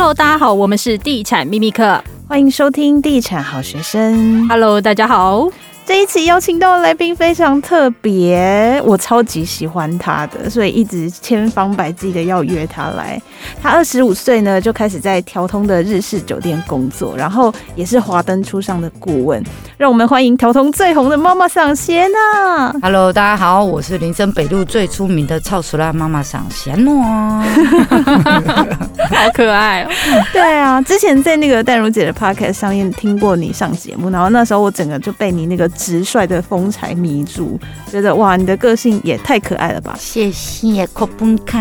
[0.00, 4.48] Hello，大家好，我们是地产秘密课，欢迎收听地产好学生。
[4.48, 5.46] Hello，大家好。
[5.86, 13.20] 这一期邀请到的来宾非常特别，我超级喜欢他的，所以一直千方百计的要约他来。
[13.60, 19.42] 他二十五岁呢，就开始在调通的日式酒店工作，然后也是华灯初上的顾问。
[19.76, 22.72] 让我们欢迎调通最红的妈妈赏贤娜。
[22.82, 27.42] Hello，大家好，我是林森北路最出名的超熟辣妈妈赏贤娜。
[29.10, 29.90] 好可爱哦！
[30.32, 35.68] 对啊，之前在那个淡如姐的 podcast 上面听过你上节目，然后那时候我整个就被你那个。
[35.76, 37.58] 直率的风采迷住，
[37.90, 39.94] 觉得哇，你的个性也太可爱了吧！
[39.98, 41.58] 谢谢库本卡，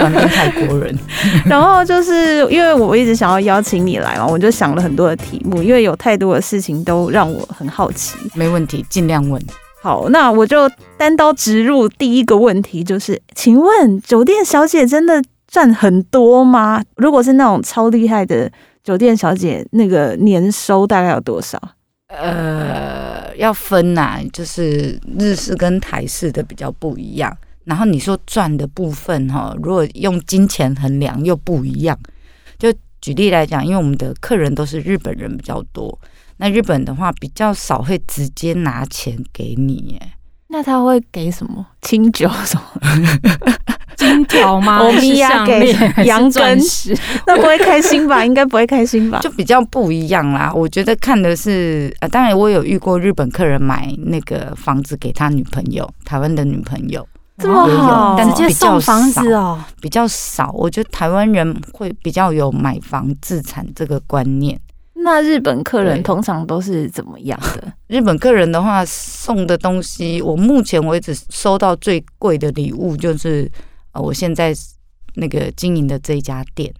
[0.00, 0.96] 完全泰国人。
[1.46, 8.16] 然后就是因为我一直想要邀请你来嘛，我就想了很多的题目，因为有太多的事情都让我很好奇。
[8.34, 9.40] 没问题，尽量问。
[9.82, 16.82] 好，那我就单刀直入，第一个问题就是，请问酒店小姐真的赚很多吗？
[16.96, 18.48] 如果是那种超厉害的
[18.84, 21.60] 酒店小姐，那个年收大概有多少？
[22.12, 27.36] 呃，要分呐、啊，就是日式跟台式的比较不一样。
[27.64, 31.98] 然后你说赚的部分哈，如果用金钱衡量又不一样。
[32.58, 35.98] 就举例来讲，因为我们的客人都是日本人比较多，
[36.36, 40.12] 那日本的话比较少会直接拿钱给你，耶，
[40.48, 41.66] 那他会给什么？
[41.80, 42.80] 清酒什么？
[44.02, 44.78] 金条吗？
[44.78, 45.72] 欧米亚给
[46.04, 46.58] 羊羹，
[47.26, 48.24] 那不会开心吧？
[48.26, 49.20] 应该不会开心吧？
[49.22, 50.52] 就比较不一样啦。
[50.54, 57.06] 我觉得看的是，呃，当然我有遇过日本客人买那个房子给他女朋友，台湾的女朋友
[57.38, 60.50] 这么好，但是比较直接送房子哦，比较少。
[60.54, 64.58] 我觉得台湾人会比较有买房自产这个观念。
[65.04, 67.72] 那日本客人通常都是怎么样的？
[67.88, 73.50] 日本客人的话，送的东西，我目前为止收到最贵的礼物就是。
[73.92, 74.54] 呃，我现在
[75.14, 76.72] 那个经营的这一家店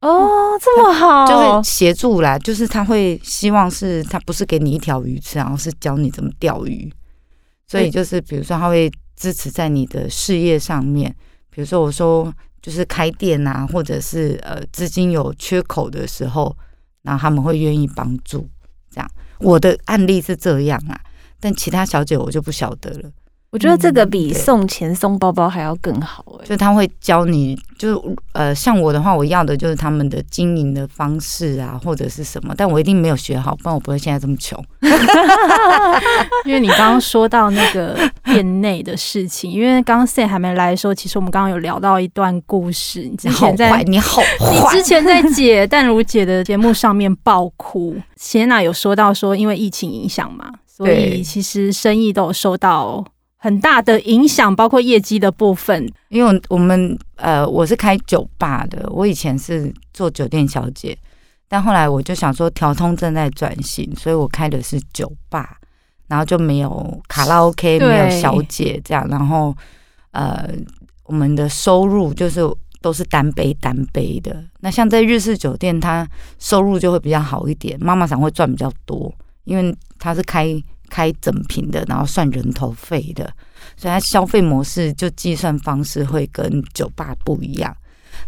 [0.00, 2.38] 哦，这么好，就会协助啦。
[2.38, 6.92] 就是他会希望是他不是给你一条鱼吃，然后是教你怎么钓鱼。
[7.66, 11.14] 所以就是比如说他会支持在你的事业上面，
[11.50, 16.54] 比如说我说就是开店啊，或者是呃资金有缺口的时候，
[17.02, 18.48] 然后他们会愿意帮助。
[18.90, 21.00] 这样我的案例是这样啊，
[21.40, 23.10] 但其他小姐我就不晓得了。
[23.54, 34.60] 我觉得这个比送钱送包包还要更好哎、欸，就他会教你，就是呃，像我的话，我要的就是他们的经营的方式啊，或者是什么，但我一定没有学好，不然我不会现在这么穷。
[36.44, 43.02] 因为你刚刚说到那个店内的事情， 因为刚刚 Sam 还没来的时候，其实我们刚刚有聊到一段故事。
[43.02, 44.20] 你之前在你好，
[44.50, 53.04] 你之前在姐淡如姐的节目上面爆哭， 谢娜有说到说，因为疫情影响嘛，所以其实生意都有受到。
[53.44, 55.86] 很大的影响，包括业绩的部分。
[56.08, 60.96] 因为我们呃，我是开酒吧的，我以前是做酒店小姐，
[61.46, 65.58] 但后来我就想说，条通正在转型，所以我开的是酒吧，
[66.08, 69.54] 然后就没有卡拉 OK，没有小姐这样，然后
[70.12, 70.48] 呃，
[71.04, 72.40] 我们的收入就是
[72.80, 74.42] 都是单杯单杯的。
[74.60, 80.58] 那像在日式酒店，它收入就会比较好一点，妈妈桑会赚比较多，因为它是开。
[80.88, 83.32] 开整瓶的，然后算人头费的，
[83.76, 87.76] 所以它消费模式就计算方式会跟酒吧不一样。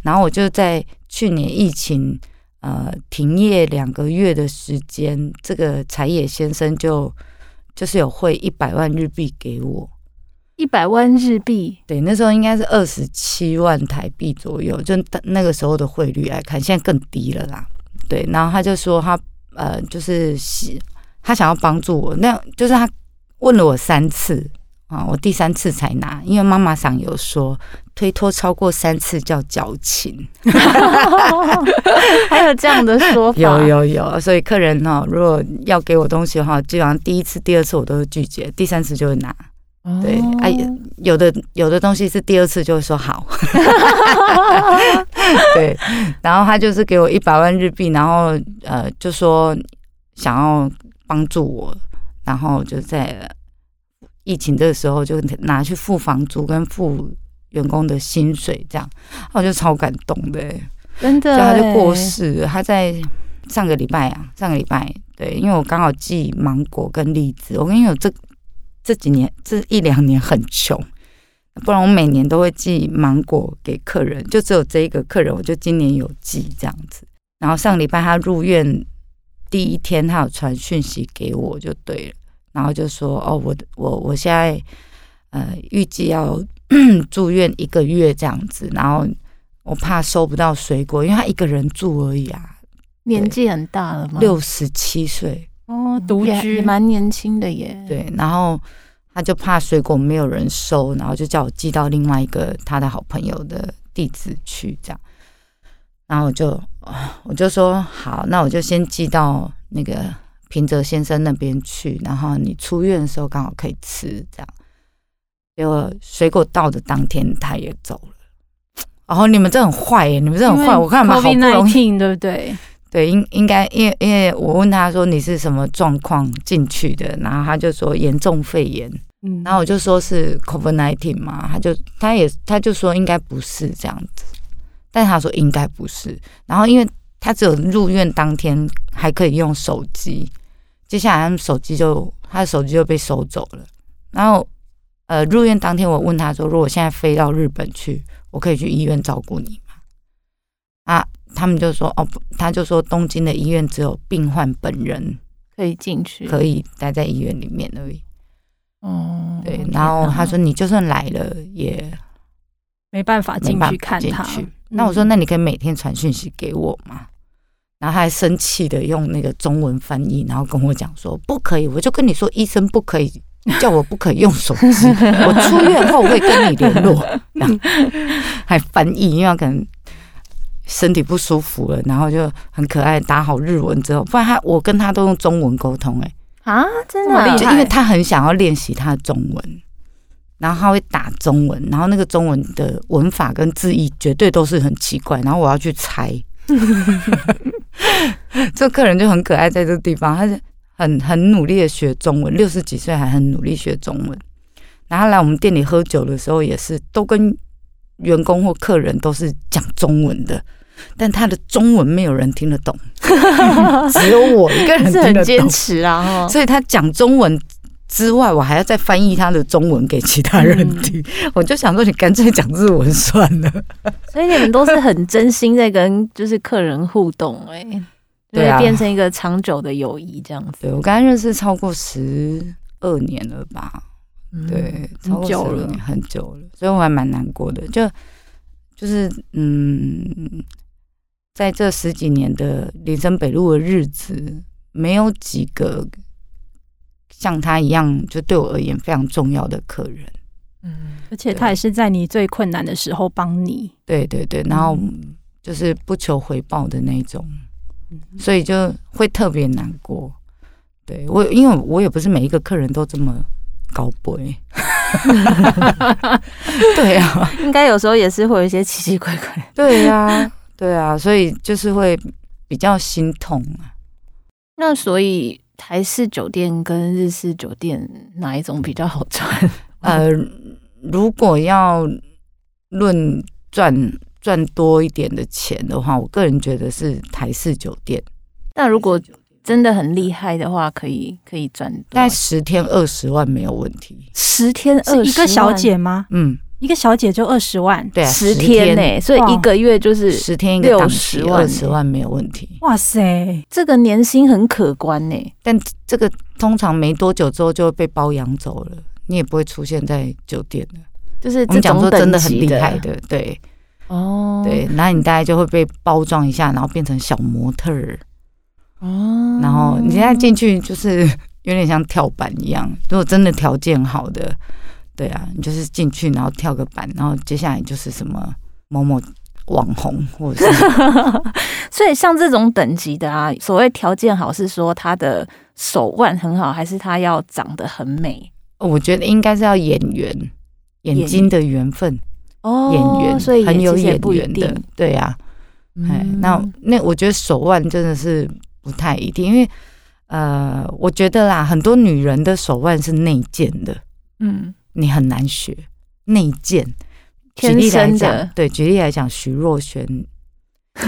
[0.03, 2.19] 然后我就在去年疫情
[2.61, 7.13] 呃停业两个月的时间，这个柴野先生就
[7.75, 9.89] 就是有汇一百万日币给我，
[10.57, 17.67] 一百万日币，对，那时候应该是二十七万台币左右，就那个时候的汇率来看，现在更低了啦。
[18.09, 19.19] 对，然后他就说他
[19.55, 20.37] 呃就是
[21.27, 22.89] 他想要帮助我，那就是他
[23.41, 24.49] 问了我三次
[24.87, 27.59] 啊，我第三次才拿，因为妈妈上有说
[27.97, 30.25] 推脱超过三次叫矫情，
[32.31, 33.41] 还有这样的说法？
[33.41, 39.35] 有有有，所以客人哈，如果要给我东西的话，基本上第一次、第二次我都会拒绝，第三次就会拿。
[40.01, 40.57] 对，哎，
[40.99, 43.27] 有的有的东西是第二次就会说好，
[45.55, 45.77] 对，
[46.23, 49.57] 然后他就是给我一百万日币，然后呃，就说
[50.15, 50.71] 想要。
[51.07, 51.77] 帮助我，
[52.25, 53.31] 然后就在
[54.25, 57.11] 疫情的时候就拿去付房租跟付
[57.51, 58.91] 员工的薪水，这样
[59.33, 60.55] 我就超感动的，
[61.01, 61.39] 真的。
[61.39, 62.95] 他就过世了，他在
[63.49, 68.13] 上个礼拜啊，上个礼拜对，因为我刚好寄芒果跟栗子，我跟你讲，这
[68.83, 70.77] 这几年这一两年很穷，
[71.65, 77.07] 不然我每年都会寄芒果给客人，就只有这一个客人，我就今年有寄这样子。
[77.39, 78.85] 然后上个礼拜他入院。
[79.51, 82.15] 第一天他有传讯息给我就对了，
[82.53, 84.61] 然后就说哦，我我我现在
[85.31, 86.43] 呃预计要
[87.11, 89.07] 住院一个月这样子，然后
[89.63, 92.59] 我怕收不到水果，因为他一个人住而已啊，
[93.05, 94.21] 年纪很大了吗？
[94.21, 97.77] 六十七岁哦，独居也蛮年轻的耶。
[97.89, 98.61] 对，然后
[99.15, 105.01] 他就怕水果没有人收，然后就叫我寄到另外一个他的好朋友的地址去，这样。
[106.07, 106.61] 然后我就
[107.25, 110.15] 我就说好，那我就先寄到那个
[110.49, 114.49] 平泽先生那边去，然后你出院的时候刚好可以吃，这样。
[115.57, 118.85] 结果水果到的当天他也走了。
[119.07, 122.57] 然后你们这很坏耶，你们这很坏，我看你们好不容易，对不对？
[122.91, 128.91] 对，应应该，因为因为我问他说你是什么状况进去的，然后他就说严重肺炎，
[129.23, 134.25] 嗯，然后我就说是 COVID-19 嘛，他就他也他就说应该不是这样子，
[134.97, 136.89] 但他说应该不是，然后因为
[137.21, 140.27] 他只有入院当天还可以用手机，
[140.89, 143.67] 接下来他们手机就他的手机就被收走了，
[144.11, 144.49] 然后
[145.09, 149.75] 呃入院当天我问他说，如果现在飞到日本去，我可以去医院照顾你吗？
[150.85, 151.07] 啊。
[151.35, 155.19] 他们就说哦不，他就说东京的医院只有病患本人
[155.55, 158.01] 可以进去，可以待在医院里面而已。
[158.81, 161.93] 哦，对，然后他说你就算来了也
[162.91, 164.27] 没办法进去看他。
[164.71, 167.07] 那我说那你可以每天传讯息给我吗？
[167.79, 173.23] 然后他还生气的用那个中文翻译，然后跟我讲说不可以，我就跟你说医生不可以
[173.61, 174.89] 叫我不可以用手机，
[175.27, 177.05] 我出院后会跟你联络。
[178.45, 179.67] 还翻译，因为可能。
[180.69, 189.63] 身体不舒服了，然后就很可爱，打好日文之后，不然他我跟他都用中文沟通，哎，啊，真的因为他很想要练习他的中文，
[190.39, 196.13] 然后他会打中文，然后那个中文的文法跟字义绝对都是很奇怪，然后我要去猜。
[198.55, 200.39] 这客人就很可爱，在这个地方，他是
[200.77, 204.19] 很很努力的学中文，六十几岁还很努力学中文，
[204.89, 207.37] 然后来我们店里喝酒的时候也是都跟
[207.97, 210.43] 员工或客人都是讲中文的。
[210.95, 212.79] 但他的中文没有人听得懂，
[213.91, 215.15] 只有我一个人听得懂。
[215.15, 217.41] 很坚持啊，所以他讲中文
[217.89, 221.01] 之外，我还要再翻译他的中文给其他人听。
[221.01, 223.51] 嗯、我就想说，你干脆讲日文算了。
[224.13, 227.65] 所以你们都是很真心在跟就是客人互动，哎，
[228.31, 230.59] 对，变成一个长久的友谊这样子。
[230.63, 233.83] 对，我跟他认识超过十二年了吧？
[234.49, 237.67] 对，超过十二年，很久了，所以我还蛮难过的。
[237.69, 237.89] 就
[238.75, 240.45] 就是嗯。
[241.37, 244.43] 在这十几年的林森北路的日子，
[244.73, 245.87] 没有几个
[247.19, 250.07] 像他一样，就对我而言非常重要的客人。
[250.63, 253.71] 嗯，而且他也是在你最困难的时候帮你。
[253.85, 254.77] 对对对，然后
[255.43, 257.25] 就是不求回报的那种，
[258.19, 260.13] 所以就会特别难过。
[260.85, 263.15] 对我，因为我也不是每一个客人都这么
[263.73, 264.37] 高贵。
[266.77, 269.51] 对啊，应该有时候也是会有一些奇奇怪怪。
[269.55, 270.31] 对呀。
[270.57, 271.99] 对啊，所以就是会
[272.49, 273.77] 比较心痛啊。
[274.57, 279.29] 那所以台式酒店跟日式酒店哪一种比较好赚？
[279.81, 280.11] 呃，
[280.83, 281.87] 如果要
[282.71, 283.75] 论赚
[284.21, 288.03] 赚多一点的钱的话，我个人觉得是台式酒店。
[288.55, 289.01] 那如果
[289.45, 294.11] 真的很厉害的话，可以可以赚大概十天二十万没有问题。
[294.15, 296.07] 十天二十万，一个小姐吗？
[296.11, 296.39] 嗯。
[296.59, 302.49] 一个小姐就二十万，对啊，十天呢、欸，所以一个月就是十天一个档十万，二十万没有问题。
[302.63, 305.35] 哇塞，这个年薪很可观呢、欸。
[305.43, 310.81] 但这个通常没多久之后就会被包养走了，你也不会出现在酒店了。
[311.21, 313.39] 就是我们讲说真的很厉害的，对，
[313.89, 317.99] 哦，对，那你大概就会被包装一下，然后变成小模特儿，
[318.81, 321.07] 哦，然后你现在进去就是
[321.45, 322.67] 有点像跳板一样。
[322.89, 324.35] 如果真的条件好的。
[324.97, 328.35] 对啊，你就是进去，然后跳个板，然后接下来就是什么
[328.69, 329.01] 某某
[329.49, 330.65] 网红，或者是，
[331.71, 338.33] 所以像这种等级的啊，所谓条件好，是说他的手腕很好，还是他要长得很美？
[338.59, 340.31] 我觉得应该是要眼缘，
[340.83, 341.97] 眼睛的缘分
[342.43, 345.17] 哦，眼缘，所以很有眼缘的，对啊。
[345.89, 348.29] 哎、嗯，那那我觉得手腕真的是
[348.63, 349.49] 不太一定，因为
[350.07, 353.77] 呃，我觉得啦，很多女人的手腕是内建的，
[354.21, 354.55] 嗯。
[354.77, 355.57] 你很难学
[356.05, 356.65] 内建，
[357.35, 359.85] 举例来讲，对，举例来讲，徐若瑄，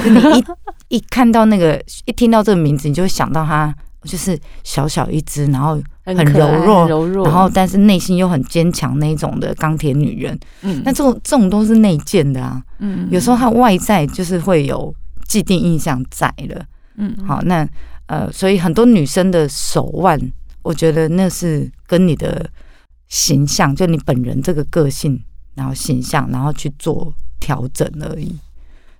[0.04, 0.44] 就你一
[0.96, 10.38] 一看到那个，一听到这个名字，你就会想到她，就是小小一只，然后很柔弱，柔弱，然后但是内心又很坚强那种的钢铁女人。
[10.62, 12.62] 嗯，那这种这种都是内建的啊。
[12.78, 14.94] 嗯，有时候她外在就是会有
[15.26, 16.64] 既定印象在了。
[16.96, 17.68] 嗯，好，那
[18.06, 20.20] 呃，所以很多女生的手腕，
[20.62, 22.48] 我觉得那是跟你的。
[23.08, 25.20] 形象就你本人这个个性，
[25.54, 28.36] 然后形象，然后去做调整而已。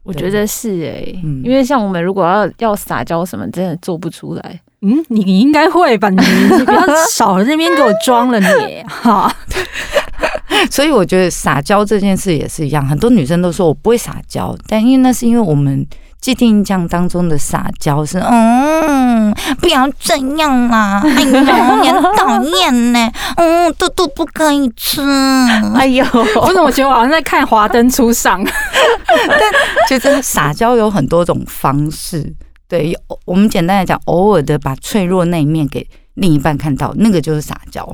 [0.03, 4.61] 我觉得是哎、欸，嗯因为像我们如果要要撒娇什么，真的做不出来。
[4.81, 6.09] 嗯，你你应该会吧？
[6.09, 6.17] 你
[6.57, 9.31] 你不要少在那边给我装了你 哈。
[10.71, 15.87] 所以我觉得撒娇这件事也是一样，很多女生都说我不会撒娇，但因为那是因为我们
[16.21, 25.01] 既定印象当中的撒娇是，嗯，不要这样啦，哎呦，你很讨厌呢，嗯，肚肚不可以吃，
[25.77, 26.05] 哎呦，
[26.43, 28.45] 我怎么觉得我好像在看《华灯初上》？
[29.07, 29.41] 但
[29.89, 32.35] 就是撒娇有很多种方式，
[32.69, 32.93] 对，
[33.25, 37.89] 我们简单来讲，偶尔的把脆弱那一面给另一半看到，那个就是撒娇。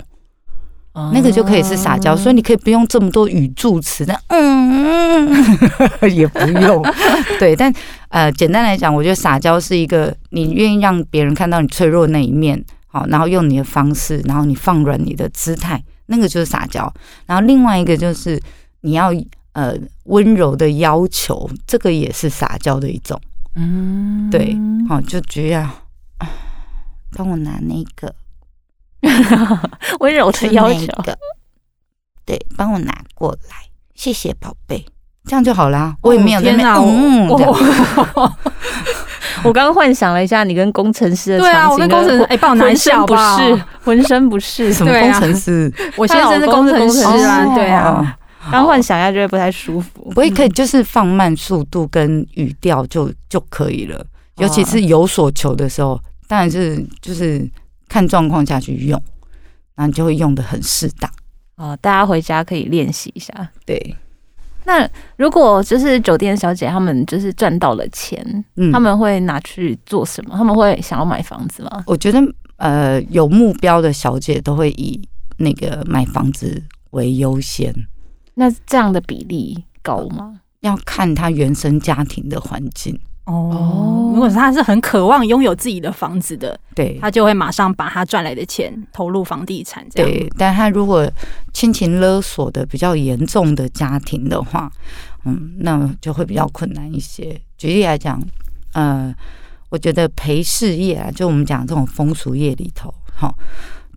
[1.13, 5.29] 那个就可以是撒娇，所以你可以不用这么多语助词的，嗯，
[6.09, 6.81] 也不用。
[7.41, 7.73] 对，但
[8.11, 16.93] 呃，简单来讲，我觉得撒娇是一个你愿意让别人看到你脆弱那一面，好，然后用你的方式，然后你放软你的姿态，那个就是撒娇。
[17.27, 18.41] 然后另外一个就是
[18.83, 19.13] 你要
[19.55, 19.75] 呃
[20.05, 23.21] 温柔的要求，这个也是撒娇的一种。
[23.57, 24.57] 嗯，对，
[24.89, 25.61] 好，就只要
[26.19, 26.29] 啊，
[27.17, 28.15] 帮我拿那个。
[30.01, 30.87] 温柔的要求，
[32.25, 33.57] 对，帮我拿过来，
[33.95, 34.85] 谢谢宝贝，
[35.27, 35.95] 这样就好啦。
[36.03, 38.37] 我也没有在那边，哦、嗯，我
[39.45, 45.73] 我刚刚幻想了一下，你跟工程师的场景，对啊，我跟工程师，哎，帮我拿一下不是，浑身不是， 什么工程师？
[45.97, 48.17] 我先生是工程师啊，对啊，
[48.51, 50.11] 刚幻想一下就会不太舒服。
[50.17, 54.03] 我也可以，就是放慢速度跟语调就就可以了，
[54.39, 57.47] 尤其是有所求的时候，当然是就是。
[57.89, 59.01] 看状况下去用，
[59.77, 61.11] 那你就会用的很适当
[61.57, 61.77] 哦。
[61.81, 63.33] 大家回家可以练习一下。
[63.67, 63.97] 对，
[64.65, 70.37] 那如果就是酒店小姐，他们就是赚到了钱，嗯，他们会拿去做什么？
[70.37, 71.85] 他们会想要买房子吗？
[71.87, 72.21] 我觉得，
[72.57, 75.01] 呃，有目标的小姐都会以
[75.37, 77.75] 那个买房子为优先。
[78.35, 80.41] 那这样的比例高吗？
[80.61, 82.99] 要看她原生家庭的环境。
[83.25, 89.83] 哦，如果是他是很渴望拥有自己的房子的，对，他就会马上把他赚来的钱投入房地产。
[89.89, 91.11] 这样，对，但他如果
[91.53, 94.71] 亲情勒索的比较严重的家庭的话，
[95.25, 97.41] 嗯，那就会比较困难一些。
[97.57, 98.23] 举例来讲，
[98.75, 99.15] 呃，
[99.71, 103.35] 我觉得陪事业啊，就我们讲这种风俗业里头，哈，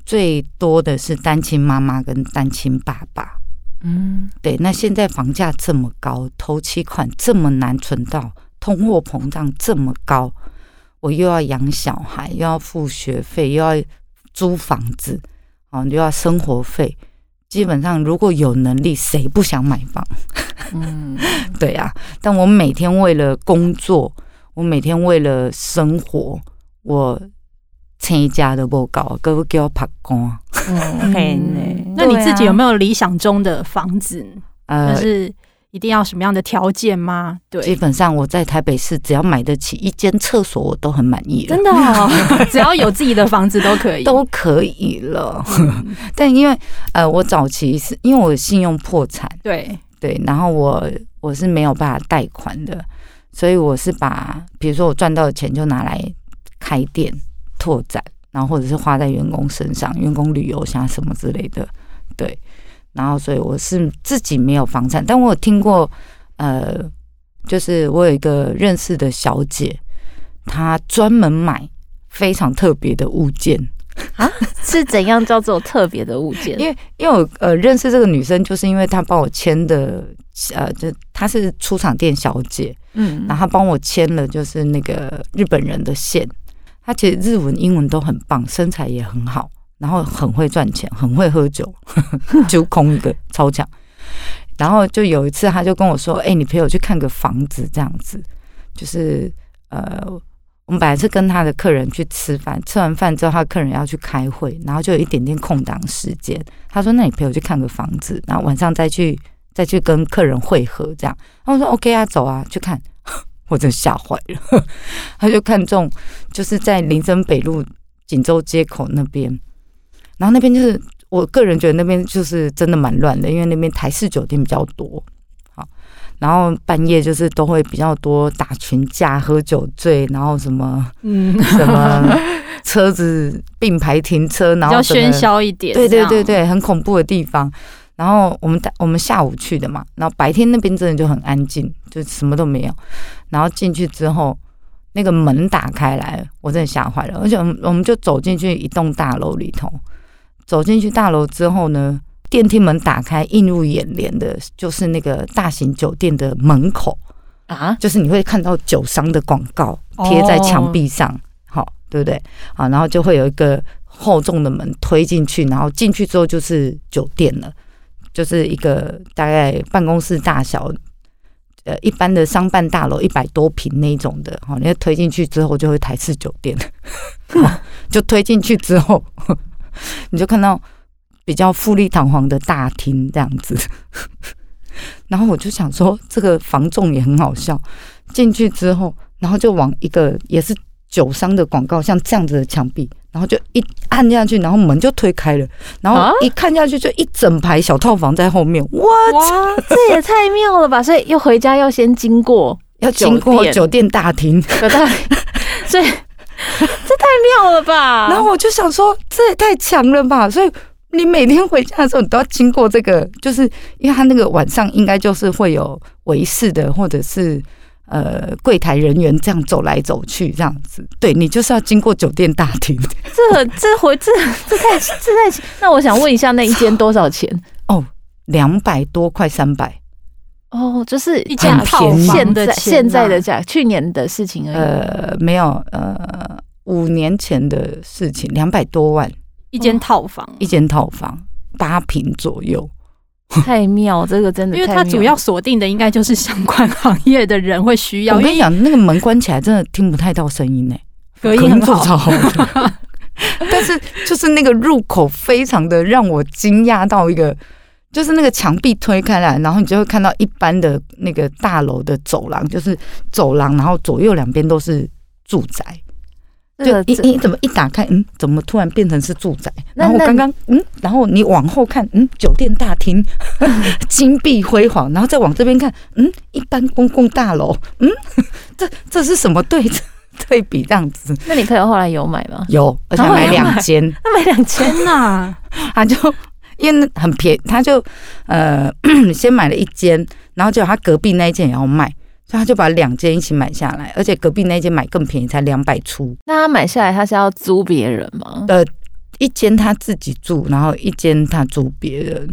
[0.05, 3.33] 最多的是单亲妈妈跟单亲爸爸。
[3.81, 4.55] 嗯，对。
[4.61, 8.31] 那现在房价这么高，头期款这么难存到。
[8.59, 10.31] 通货膨胀这么高，
[10.99, 13.83] 我又要养小孩，又要付学费，又要
[14.33, 15.19] 租房子，
[15.69, 16.97] 哦，又要生活费。
[17.47, 20.05] 基本上，如果有能力，谁不想买房？
[20.73, 21.17] 嗯，
[21.59, 21.93] 对啊。
[22.19, 24.13] 但我每天为了工作，
[24.53, 26.39] 我每天为了生活，
[26.83, 27.21] 我
[27.99, 30.37] 成家都不搞，哥给我拍光。
[30.67, 34.25] 嗯，那你自己有没有理想中的房子？
[34.65, 35.33] 呃，就是。
[35.77, 37.37] 一定要什么样的条件吗？
[37.51, 41.55] 对，基本上我在台北市只要买得起一间厕所，我都很满意了。
[41.55, 42.09] 真的哦，
[42.49, 45.45] 只要有自己的房子都可以，都可以了。
[46.15, 46.57] 但因为
[46.93, 50.89] 呃，我早期是因为我信用破产，对对，然后我
[51.21, 52.83] 我是没有办法贷款的，
[53.31, 56.03] 所以我是把比如说我赚到的钱就拿来
[56.59, 57.13] 开店
[57.59, 61.67] 拓展，然后或者是花在员工身上，员工旅游像什么之类的，
[62.15, 62.35] 对。
[62.97, 65.89] 然后，所以我是自己没有房产，但我有听过，
[66.37, 66.83] 呃，
[67.47, 69.79] 就是我有一个认识的小姐，
[70.47, 71.69] 她专门买
[72.09, 73.55] 非常特别的物件
[74.15, 74.27] 啊，
[74.63, 76.57] 是怎样叫做特别的物件？
[76.59, 80.03] 因为因为我呃认识这个女生，就是因为她帮我签的，
[80.55, 86.27] 呃，就她是出厂店小姐，嗯，然后她帮我签了，就是那个日本人的线，
[86.83, 89.47] 她其实日文、英文都很棒，身材也很好。
[89.77, 91.73] 然后很会赚钱，很会喝酒，
[92.49, 93.67] 就空一个超强。
[94.57, 98.23] 然后就有一次，他就跟我说：“哎，你陪我去看个房子，这样子。”
[98.73, 99.31] 就是
[99.69, 100.01] 呃，
[100.65, 106.43] 我们本来是跟他的客人去吃饭，吃完饭之后，他客人要去开会，然后就有一点点空档时间。
[106.69, 109.19] 他说：“那你陪我去看个房子，然后晚上再去
[109.53, 111.15] 再去跟客人会合，这样。”
[111.45, 112.81] 然后我说：“OK 啊，走啊，去看。”
[113.49, 114.65] 我真吓坏了，
[115.19, 115.89] 他就看中
[116.33, 117.63] 就是在林森北路
[118.05, 119.39] 锦州街口那边。
[120.17, 125.01] 然后那边就是，我个人觉得那边就是真的蛮乱的，因为那边台式酒店比较多，
[125.55, 125.67] 好，
[126.19, 132.17] 然后半夜就是都会比较多打群架、喝酒醉，然后什么，嗯，什么
[132.63, 137.51] 车子并排停车，然后比较喧嚣一点，对对对对，很恐怖的地方。
[137.95, 142.73] 然后我们我们下午去的嘛，然后白天那边真的就很安静，就什么都没有。
[143.29, 144.37] 然后进去之后，
[144.93, 149.67] 那个门打开来，我真的吓坏了，而且我们就走进去一栋大楼里头。
[150.47, 156.97] 走进去大楼之后呢，电梯门打开，映入眼帘的就是那个大型酒店的门口，
[157.47, 162.19] 啊，就是你会看到酒商的广告贴在墙壁上，好、哦，对不对？
[162.55, 167.51] 啊，然后就会有一个厚重的门推进去，然后进去之后就是酒店了，
[168.13, 170.71] 就是一个大概办公室大小，
[171.65, 176.57] 呃，一般的商办大楼一百多平那种的，好，你推进去之后就会台式酒店，
[177.91, 179.03] 就推进去之后，
[180.11, 180.59] 你就看到
[181.25, 183.57] 比较富丽堂皇的大厅这样子。
[185.07, 187.59] 然后我就想说，这个房仲也很好笑。
[188.13, 190.55] 进去之后，然后就往一个也是
[190.87, 195.47] 酒商的广告，像这样子的墙壁，然后就一按下去，然后门就推开了，
[195.81, 198.63] 然后一看下去，就一整排小套房在后面。
[198.71, 200.81] 哇，哇，这也太妙了吧！
[200.81, 204.69] 所以又回家要先经过，要经过酒店大厅，对，
[205.67, 205.85] 所以
[206.59, 206.67] 这
[206.97, 207.05] 太
[207.41, 208.07] 妙了吧！
[208.09, 210.29] 然后我就想说，这也太强了吧！
[210.29, 210.51] 所以。
[210.91, 213.43] 你每天回家的时候，你都要经过这个，就是
[213.77, 217.43] 因为他那个晚上应该就是会有维士的，或者是
[217.87, 220.87] 呃柜台人员这样走来走去这样子。
[220.97, 222.75] 对，你就是要经过酒店大厅。
[223.13, 224.11] 这这回这
[224.47, 225.43] 这太这太……
[225.59, 227.29] 那我想问一下，那一间多少钱？
[227.67, 227.83] 哦，
[228.25, 229.81] 两百多快，三百。
[230.51, 234.55] 哦，就是一间套房现在现在的价，去年的事情而已。
[234.55, 239.11] 呃，没有，呃，五年前的事情，两百多万。
[239.49, 241.17] 一间套房，哦、一间套房
[241.57, 242.69] 八平左右，
[243.29, 244.05] 太妙！
[244.05, 248.15] 这个真的，因为它主要锁定的应该就是相关行业的人会需要。
[248.15, 250.75] 我跟你讲，那个门关起来真的听不太到声音呢，
[251.21, 252.11] 隔音很好。
[253.49, 257.35] 但是就是那个入口非常的让我惊讶到一个，
[257.97, 262.77] 就是那个墙壁推开来，然后你就会看到一般的那个大楼的走廊，就是
[263.11, 264.87] 走廊，然后左右两边都是
[265.25, 265.65] 住宅。
[266.63, 269.51] 就你你怎么一打开，嗯，怎么突然变成是住宅？
[269.73, 273.03] 然后我刚刚嗯，然后你往后看，嗯，酒店大厅
[273.89, 277.89] 金碧辉煌，然后再往这边看，嗯，一般公共大楼，嗯，
[278.55, 279.63] 这这是什么对
[280.29, 281.15] 对比这样子？
[281.25, 282.45] 那你朋友后来有买吗？
[282.49, 285.35] 有，而且买两间，他买两间呐，
[285.73, 285.95] 他就
[286.57, 287.83] 因为很便宜，他就
[288.25, 288.71] 呃
[289.13, 291.93] 先买了一间，然后结果他隔壁那一间也要卖。
[292.29, 296.13] 所以他就把两间一起买下来，而且隔壁那间买更便宜，才两百出。
[296.25, 298.43] 那他买下来，他是要租别人吗？
[298.49, 298.65] 呃，
[299.17, 302.27] 一间他自己住，然后一间他租别人。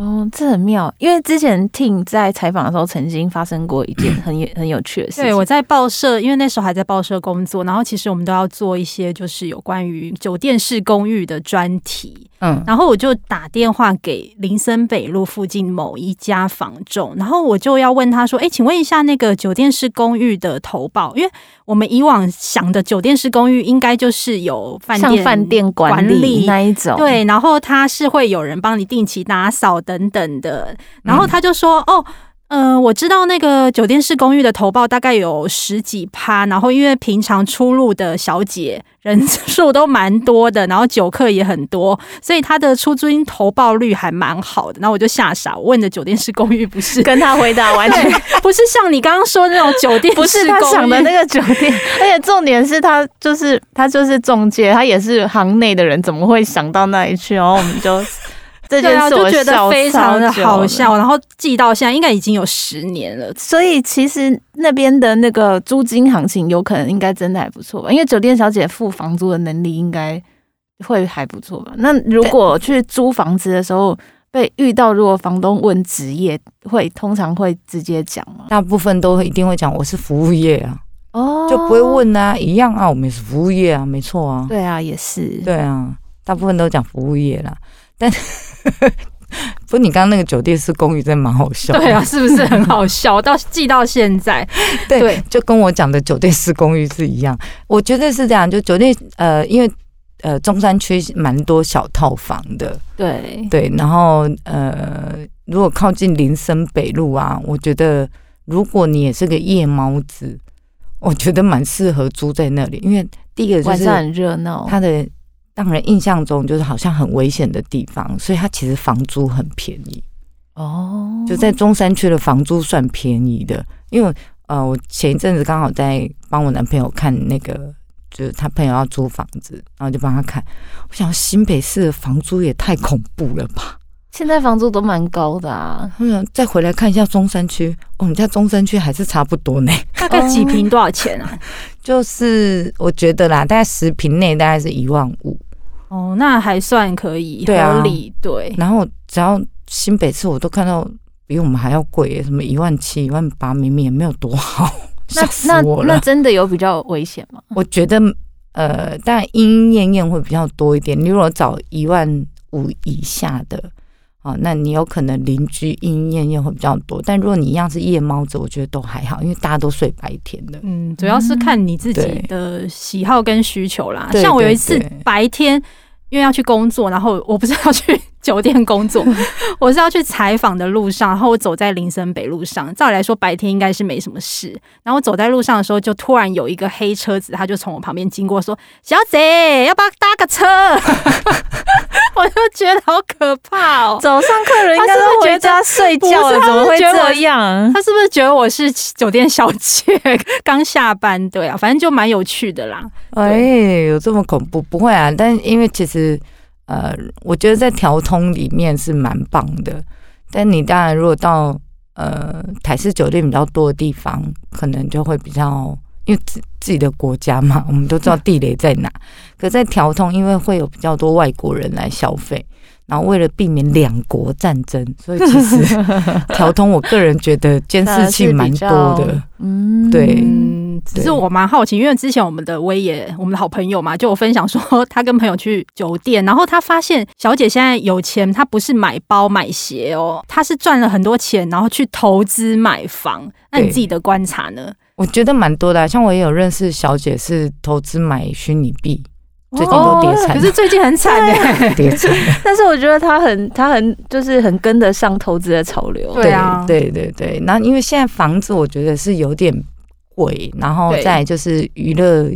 [0.00, 5.24] 哦，这很妙，因为之前 Ting 在采访的时候，曾经发生过一件 很有很有趣的事情。
[5.24, 12.26] 对，我在报社，因为那时候还在报社工作，然后其实我们都要做一些就是有关于酒店式公寓的专题。
[12.42, 21.30] 嗯，然后我就打电话给林森北路附近某一家房仲，然后我就要问他说：“哎，请问一下那个酒店式公寓的投报，因为
[21.66, 32.04] 我们以往想的酒店式公寓应该就是有饭店饭店管理那一种，对，然后他是会有人帮你定期打扫等等的，然后他就说：哦。”
[32.52, 44.80] 嗯、呃，我知道那个酒店式公寓的投报大概有十几趴，然后因为平常出入的小姐人数都蛮多的，然后酒客也很多，所以他的出租金投报率还蛮好的。
[44.80, 48.10] 然后我就吓傻，我问的酒店式公寓不是跟他 回答完全
[48.42, 57.36] 不是像你刚刚说的那种酒店不是他想的那个酒店，而且重点是他就是他就是中介，他也是行内的人，怎么会想到那里去？
[57.36, 58.04] 然后我们就。
[58.70, 67.90] 这件事我觉得非常的好笑，然后记到现在应该已经有十年了，所以其实那边的那个租金行情有可能应该真的还不错吧？
[67.90, 70.22] 因为酒店小姐付房租的能力应该
[70.86, 71.72] 会还不错吧？
[71.78, 73.98] 那如果去租房子的时候
[74.30, 76.38] 被遇到，如果房东问职业，
[76.70, 78.44] 会通常会直接讲吗？
[78.48, 80.78] 大部分都一定会讲我是服务业啊，
[81.12, 85.92] 哦，就不会问啊，一样啊，我们也是服务业啊，没错啊，对啊，也是，对啊，
[86.24, 87.52] 大部分都讲服务业啦。
[88.00, 88.10] 但
[89.68, 93.20] 不，你刚刚那个酒店式公寓真的蛮好笑，对啊，是不是很好笑？
[93.22, 94.44] 到记到现在，
[94.88, 97.38] 对，对就跟我讲的酒店式公寓是一样。
[97.68, 99.70] 我觉得是这样，就酒店呃，因为
[100.22, 108.08] 呃中山区蛮多小套房的，对对，然后呃，如果靠近林森北路啊，我觉得
[108.46, 110.36] 如果你也是个夜猫子，
[110.98, 115.06] 我觉得蛮适合租在那里，因为第一个就是晚上很热闹，它的。
[115.54, 120.02] 让人印象中就是好像很危险的地方，所以它其实房租很便宜
[120.54, 121.24] 哦。
[121.28, 124.14] 就在中山区的房租算便宜的，因为
[124.46, 127.74] 呃，我前一阵子刚好在帮我男朋友看那个，
[128.10, 130.44] 就是他朋友要租房子，然后就帮他看。
[130.88, 133.78] 我想新北市的房租也太恐怖了吧？
[134.12, 135.90] 现在房租都蛮高的啊。
[135.98, 139.72] 嗯，再回来看一下中山区，我们家中山区还是差不多呢。
[139.94, 141.38] 大概几平多少钱啊？
[141.82, 145.38] 就是我觉得啦，大概十平内大概是一万五。
[145.88, 148.54] 哦，那还算可以，合理对。
[148.56, 150.88] 然后只要新北市，我都看到
[151.26, 154.72] 比我们还要贵，什么一万七、一万八，明明也没有多好。
[155.16, 157.42] 那那那真的有比较危险吗？
[157.56, 158.00] 我觉得，
[158.52, 160.98] 呃，当然莺莺燕燕会比较多一点。
[160.98, 162.08] 你如果找一万
[162.52, 163.60] 五以下的，
[164.22, 167.00] 啊，那你有可能邻居莺莺燕燕会比较多。
[167.04, 170.58] 但如果你一样是夜猫子，我觉得都还好，因为大家都睡白天的。
[170.62, 174.10] 嗯，主要是看你自己的喜好跟需求啦。
[174.12, 175.62] 像我有一次白天。
[176.10, 179.04] 因为要去工作，然后我不是要去酒店工作，
[179.58, 182.74] 我是要去采访的路上，然后我走在林森北路上。
[182.74, 184.54] 照理来说，白天应该是没什么事。
[184.82, 190.44] 然后走在路上的时候，就突然有一个黑车子，他就从我旁边经过，说：“小姐，要不要搭个车？”
[192.16, 193.98] 我就觉得好可怕哦！
[194.02, 197.72] 早上客人应该都回家睡觉了，怎么会这样？
[197.72, 199.98] 他是不是觉得我是酒店小姐，
[200.44, 201.30] 刚下班？
[201.30, 202.82] 对啊，反正就蛮有趣的啦。
[203.12, 203.38] 哎，
[203.88, 204.60] 有这么恐怖？
[204.60, 206.20] 不会啊，但因为其实
[206.70, 209.82] 呃，我觉得在条通里面是蛮棒的。
[210.30, 211.60] 但你当然如果到
[211.94, 215.76] 呃台式酒店比较多的地方，可能就会比较。
[216.06, 218.90] 因为自自己的国家嘛，我们都知道地雷在哪。
[219.38, 222.44] 可在条通，因为会有比较多外国人来消费，
[222.90, 225.64] 然后为了避免两国战争，所以其实
[226.34, 229.22] 调通，我个人觉得监视器蛮多的。
[229.38, 230.26] 嗯，对。
[230.82, 243.30] 只是我蛮好奇，因为之前我们的威爷，我们的好朋友嘛，就有分享说，他跟朋友去酒店，然后他发现小姐现在有钱，她不是买包买鞋哦，她是赚了很多钱，然后去投资买房。
[243.52, 244.72] 那你自己的观察呢？
[244.96, 249.02] 我觉得蛮多的，像我也有认识小姐是投资买虚拟币，
[249.56, 252.14] 最近都跌惨，可是最近很惨哎， 跌惨。
[252.44, 256.14] 但是我觉得他很，他很就是很跟得上投资的潮流。
[256.14, 257.40] 对啊，对对对。
[257.40, 259.52] 那因为现在房子我觉得是有点
[260.14, 262.30] 贵，然后再就是娱乐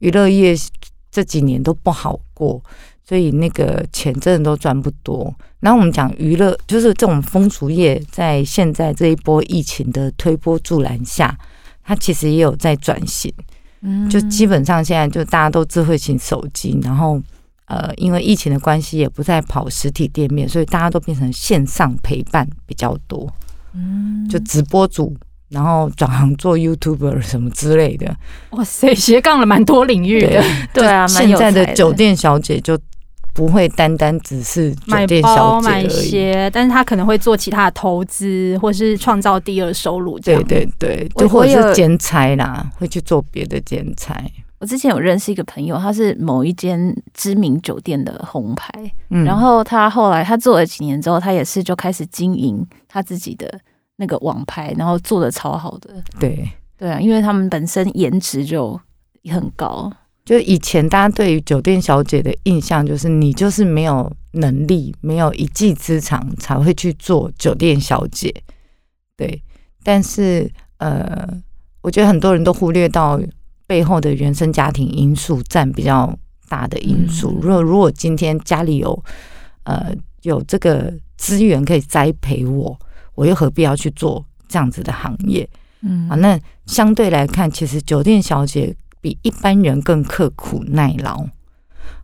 [0.00, 0.54] 娱乐业
[1.10, 2.62] 这几年都不好过，
[3.02, 5.34] 所以那个钱真的都赚不多。
[5.60, 11.34] 然后我们讲娱乐，就是这种风俗业，在现在这一波疫情的推波助澜下。
[11.84, 13.32] 它其实也有在转型，
[13.82, 17.20] 嗯，就基本上现在就大家都智慧型手机，然后
[17.66, 23.30] 呃，因为疫情的关系也不再跑实体店面，所以大家都变成线上陪伴比较多，
[23.74, 25.16] 嗯，就直播主，
[25.48, 28.16] 然后转行做 YouTuber 什么之类的，
[28.50, 30.42] 哇塞，斜杠了蛮多领域的，
[30.72, 32.78] 对 啊，现在的酒店小姐就。
[33.34, 40.18] 不会单单只是酒店小姐，买包买鞋，但是他可能会做其他的投资，或是创造第二收入。
[40.18, 44.22] 对对对，就或者是兼差啦，会去做别的兼差。
[44.58, 48.70] 我之前有认识一个朋友，他是某一间知名酒店的红牌，
[49.10, 53.58] 嗯，然后他后来他做了几年之后，他也是就开始经营他自己的
[53.96, 55.94] 那个网牌，然后做的超好的。
[56.20, 58.78] 对对啊，因为他们本身颜值就
[59.30, 59.90] 很高。
[60.24, 68.32] 就以前大家对于酒店小姐的印象，就是你就是没有能力、没有一技之长才会去做酒店小姐，
[69.16, 69.42] 对。
[69.82, 71.28] 但是呃，
[71.80, 73.20] 我觉得很多人都忽略到
[73.66, 76.16] 背后的原生家庭因素占比较
[76.48, 77.36] 大的因素。
[77.42, 79.04] 如果如果今天家里有
[79.64, 82.78] 呃有这个资源可以栽培我，
[83.16, 85.48] 我又何必要去做这样子的行业？
[85.80, 88.72] 嗯，啊，那相对来看，其实酒店小姐。
[89.02, 91.26] 比一般人更刻苦耐劳，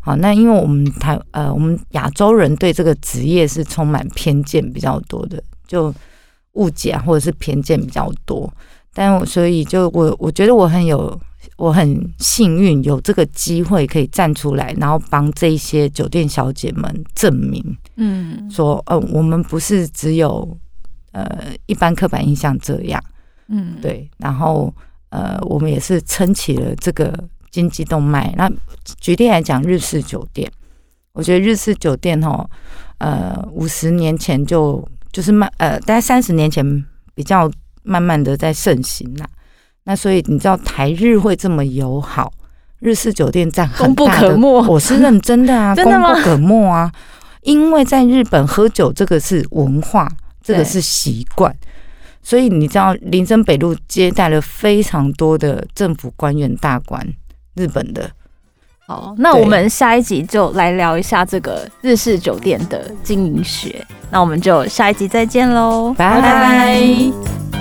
[0.00, 5.94] 好，那因为我们台呃，我们亚洲人对这个职业是充满偏见比较多的，就
[6.54, 8.52] 误解或者是偏见比较多。
[8.92, 11.16] 但我所以就我我觉得我很有
[11.56, 17.62] 我很幸运有这个机会可以站出来，然后帮这些酒店小姐们证明，
[17.94, 20.58] 嗯，说呃我们不是只有
[21.12, 23.00] 呃一般刻板印象这样，
[23.46, 24.74] 嗯，对，然后。
[25.10, 27.12] 呃，我们也是撑起了这个
[27.50, 28.32] 经济动脉。
[28.36, 28.50] 那
[29.00, 30.50] 举例来讲，日式酒店，
[31.12, 32.48] 我觉得日式酒店吼，
[32.98, 37.50] 呃，五十年前就就是慢，呃，大概三十年前比较
[37.82, 39.26] 慢慢的在盛行啦。
[39.84, 42.30] 那所以你知道台日会这么友好，
[42.80, 46.92] 日式酒店占很大的，我是认真的啊， 功不可没啊。
[47.42, 50.06] 因为在日本喝酒这个是文化，
[50.42, 51.54] 这个是习惯。
[52.28, 57.02] 所以你知道林森北路接待了非常多的政府官员大官，
[57.54, 58.10] 日本的。
[58.86, 63.82] 好，那我们下一集就来聊一下这个日式酒店的经营学。
[64.10, 67.57] 那我们就下一集再见喽，拜拜。